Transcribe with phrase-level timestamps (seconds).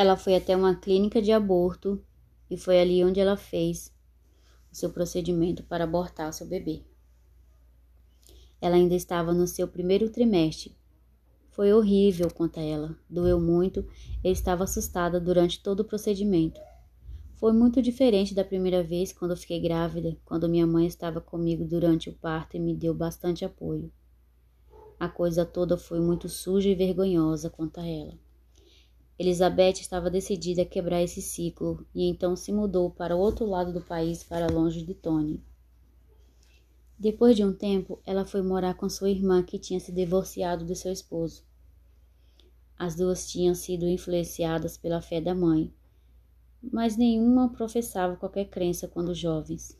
[0.00, 2.02] Ela foi até uma clínica de aborto
[2.50, 3.94] e foi ali onde ela fez
[4.72, 6.82] o seu procedimento para abortar seu bebê.
[8.62, 10.74] Ela ainda estava no seu primeiro trimestre.
[11.50, 13.86] Foi horrível quanto a ela, doeu muito
[14.24, 16.58] e estava assustada durante todo o procedimento.
[17.34, 21.62] Foi muito diferente da primeira vez quando eu fiquei grávida, quando minha mãe estava comigo
[21.62, 23.92] durante o parto e me deu bastante apoio.
[24.98, 28.18] A coisa toda foi muito suja e vergonhosa quanto a ela.
[29.20, 33.70] Elizabeth estava decidida a quebrar esse ciclo e então se mudou para o outro lado
[33.70, 35.44] do país, para longe de Tony.
[36.98, 40.74] Depois de um tempo, ela foi morar com sua irmã que tinha se divorciado de
[40.74, 41.44] seu esposo.
[42.78, 45.70] As duas tinham sido influenciadas pela fé da mãe,
[46.62, 49.78] mas nenhuma professava qualquer crença quando jovens.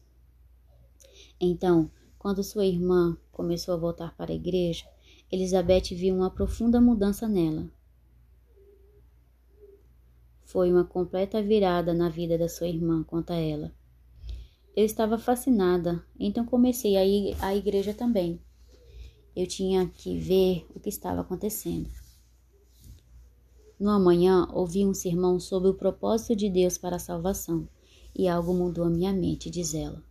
[1.41, 4.85] Então, quando sua irmã começou a voltar para a igreja,
[5.33, 7.71] Elizabeth viu uma profunda mudança nela.
[10.51, 13.73] Foi uma completa virada na vida da sua irmã quanto a ela.
[14.75, 18.41] Eu estava fascinada, então comecei a ir à igreja também.
[19.37, 21.89] Eu tinha que ver o que estava acontecendo.
[23.79, 27.69] No amanhã, ouvi um sermão sobre o propósito de Deus para a salvação
[28.13, 30.03] e algo mudou a minha mente, diz ela.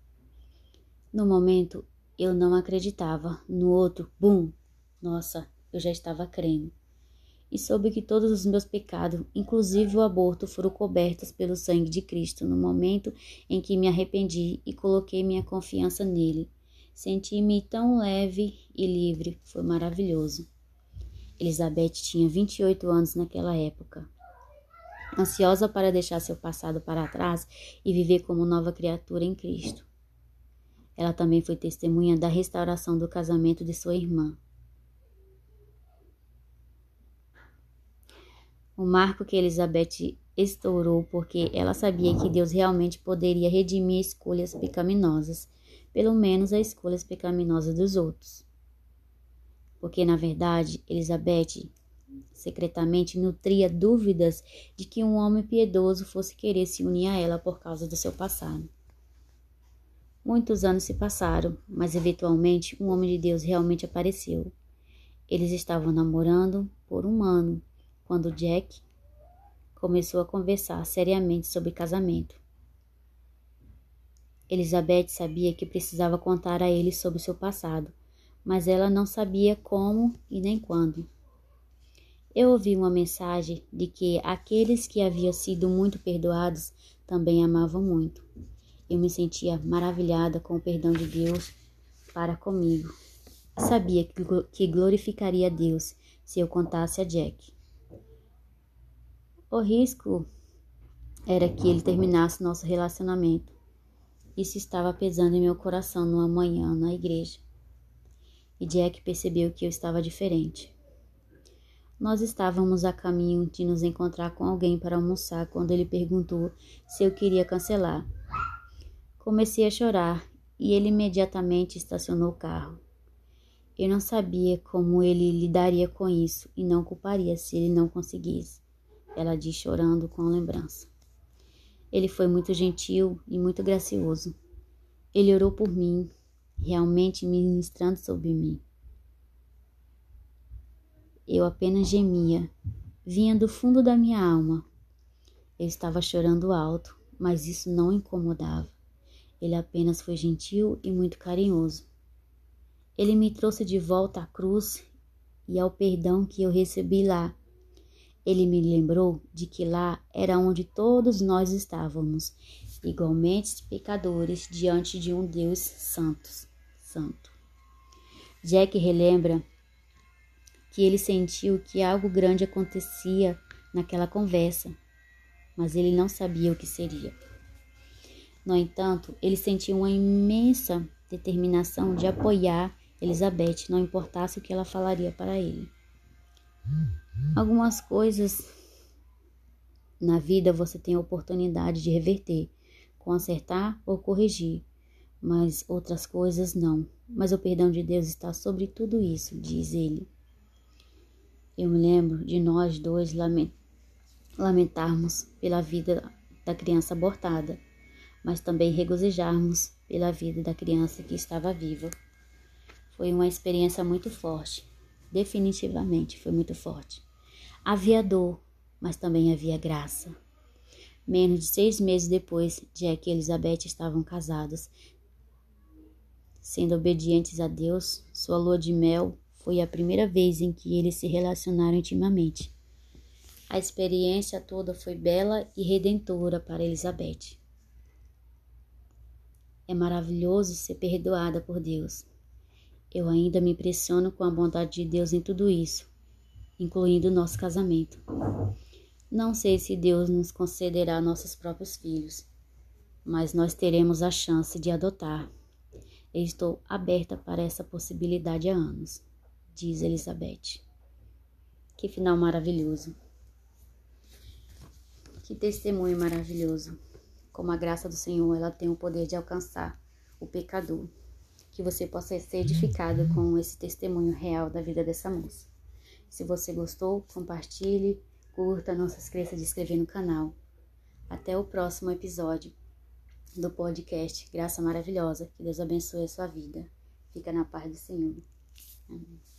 [1.12, 1.84] No momento,
[2.18, 3.42] eu não acreditava.
[3.50, 4.54] No outro, bum!
[5.02, 6.79] Nossa, eu já estava crendo
[7.52, 12.02] e soube que todos os meus pecados, inclusive o aborto, foram cobertos pelo sangue de
[12.02, 13.14] Cristo no momento
[13.50, 16.50] em que me arrependi e coloquei minha confiança nele.
[16.94, 20.48] Senti-me tão leve e livre, foi maravilhoso.
[21.40, 24.08] Elizabeth tinha 28 anos naquela época.
[25.18, 27.48] Ansiosa para deixar seu passado para trás
[27.84, 29.86] e viver como nova criatura em Cristo.
[30.96, 34.38] Ela também foi testemunha da restauração do casamento de sua irmã.
[38.80, 45.50] O marco que Elizabeth estourou porque ela sabia que Deus realmente poderia redimir escolhas pecaminosas,
[45.92, 48.46] pelo menos as escolhas pecaminosas dos outros.
[49.82, 51.70] Porque, na verdade, Elizabeth
[52.32, 54.42] secretamente nutria dúvidas
[54.78, 58.14] de que um homem piedoso fosse querer se unir a ela por causa do seu
[58.14, 58.70] passado.
[60.24, 64.50] Muitos anos se passaram, mas eventualmente um homem de Deus realmente apareceu.
[65.28, 67.62] Eles estavam namorando por um ano
[68.10, 68.82] quando Jack
[69.76, 72.42] começou a conversar seriamente sobre casamento.
[74.50, 77.94] Elizabeth sabia que precisava contar a ele sobre seu passado,
[78.44, 81.08] mas ela não sabia como e nem quando.
[82.34, 86.74] Eu ouvi uma mensagem de que aqueles que haviam sido muito perdoados
[87.06, 88.24] também amavam muito.
[88.90, 91.54] Eu me sentia maravilhada com o perdão de Deus
[92.12, 92.92] para comigo.
[93.56, 94.04] Sabia
[94.52, 95.96] que glorificaria a Deus
[96.26, 97.59] se eu contasse a Jack.
[99.52, 100.28] O risco
[101.26, 103.52] era que ele terminasse nosso relacionamento.
[104.38, 107.40] Isso estava pesando em meu coração numa manhã na igreja.
[108.62, 110.72] E Jack percebeu que eu estava diferente.
[112.00, 116.52] Nós estávamos a caminho de nos encontrar com alguém para almoçar quando ele perguntou
[116.86, 118.08] se eu queria cancelar.
[119.18, 120.30] Comecei a chorar
[120.60, 122.80] e ele imediatamente estacionou o carro.
[123.76, 128.69] Eu não sabia como ele lidaria com isso e não culparia se ele não conseguisse
[129.16, 130.88] ela diz chorando com a lembrança.
[131.92, 134.36] Ele foi muito gentil e muito gracioso.
[135.14, 136.10] Ele orou por mim,
[136.58, 138.62] realmente ministrando sobre mim.
[141.28, 142.50] Eu apenas gemia,
[143.06, 144.66] vinha do fundo da minha alma.
[145.58, 148.72] Eu estava chorando alto, mas isso não incomodava.
[149.42, 151.88] Ele apenas foi gentil e muito carinhoso.
[152.98, 154.84] Ele me trouxe de volta à cruz
[155.48, 157.34] e ao perdão que eu recebi lá
[158.26, 162.34] ele me lembrou de que lá era onde todos nós estávamos,
[162.84, 166.30] igualmente pecadores diante de um Deus santo.
[166.80, 167.32] santo.
[168.44, 169.44] Jack relembra
[170.72, 173.38] que ele sentiu que algo grande acontecia
[173.74, 174.74] naquela conversa,
[175.58, 177.14] mas ele não sabia o que seria.
[178.46, 184.66] No entanto, ele sentiu uma imensa determinação de apoiar Elizabeth, não importasse o que ela
[184.66, 185.70] falaria para ele.
[187.36, 188.44] Algumas coisas
[190.00, 192.50] na vida você tem a oportunidade de reverter,
[192.98, 194.64] consertar ou corrigir,
[195.22, 196.88] mas outras coisas não.
[197.08, 200.08] Mas o perdão de Deus está sobre tudo isso, diz ele.
[201.58, 203.14] Eu me lembro de nós dois
[204.38, 206.10] lamentarmos pela vida
[206.46, 207.60] da criança abortada,
[208.24, 211.90] mas também regozijarmos pela vida da criança que estava viva.
[212.96, 214.66] Foi uma experiência muito forte,
[215.12, 217.09] definitivamente foi muito forte.
[217.72, 218.42] Havia dor,
[218.82, 220.12] mas também havia graça.
[221.08, 224.72] Menos de seis meses depois, Jack e Elizabeth estavam casados.
[226.42, 230.96] Sendo obedientes a Deus, sua lua de mel foi a primeira vez em que eles
[230.96, 232.52] se relacionaram intimamente.
[233.48, 237.38] A experiência toda foi bela e redentora para Elizabeth.
[239.68, 242.04] É maravilhoso ser perdoada por Deus.
[242.92, 245.88] Eu ainda me impressiono com a bondade de Deus em tudo isso,
[246.60, 248.00] incluindo o nosso casamento.
[249.10, 252.28] Não sei se Deus nos concederá nossos próprios filhos,
[253.04, 255.32] mas nós teremos a chance de adotar.
[256.14, 259.02] Eu estou aberta para essa possibilidade há anos,
[259.56, 260.62] diz Elizabeth.
[261.78, 262.96] Que final maravilhoso.
[265.24, 266.78] Que testemunho maravilhoso.
[267.32, 269.82] Como a graça do Senhor, ela tem o poder de alcançar
[270.20, 270.88] o pecador
[271.52, 275.49] que você possa ser edificado com esse testemunho real da vida dessa moça.
[276.10, 278.02] Se você gostou, compartilhe,
[278.36, 280.34] curta, não se esqueça de inscrever no canal.
[281.10, 282.52] Até o próximo episódio
[283.36, 285.32] do podcast Graça Maravilhosa.
[285.38, 286.66] Que Deus abençoe a sua vida.
[287.14, 288.16] Fica na paz do Senhor.
[288.90, 289.39] Amém.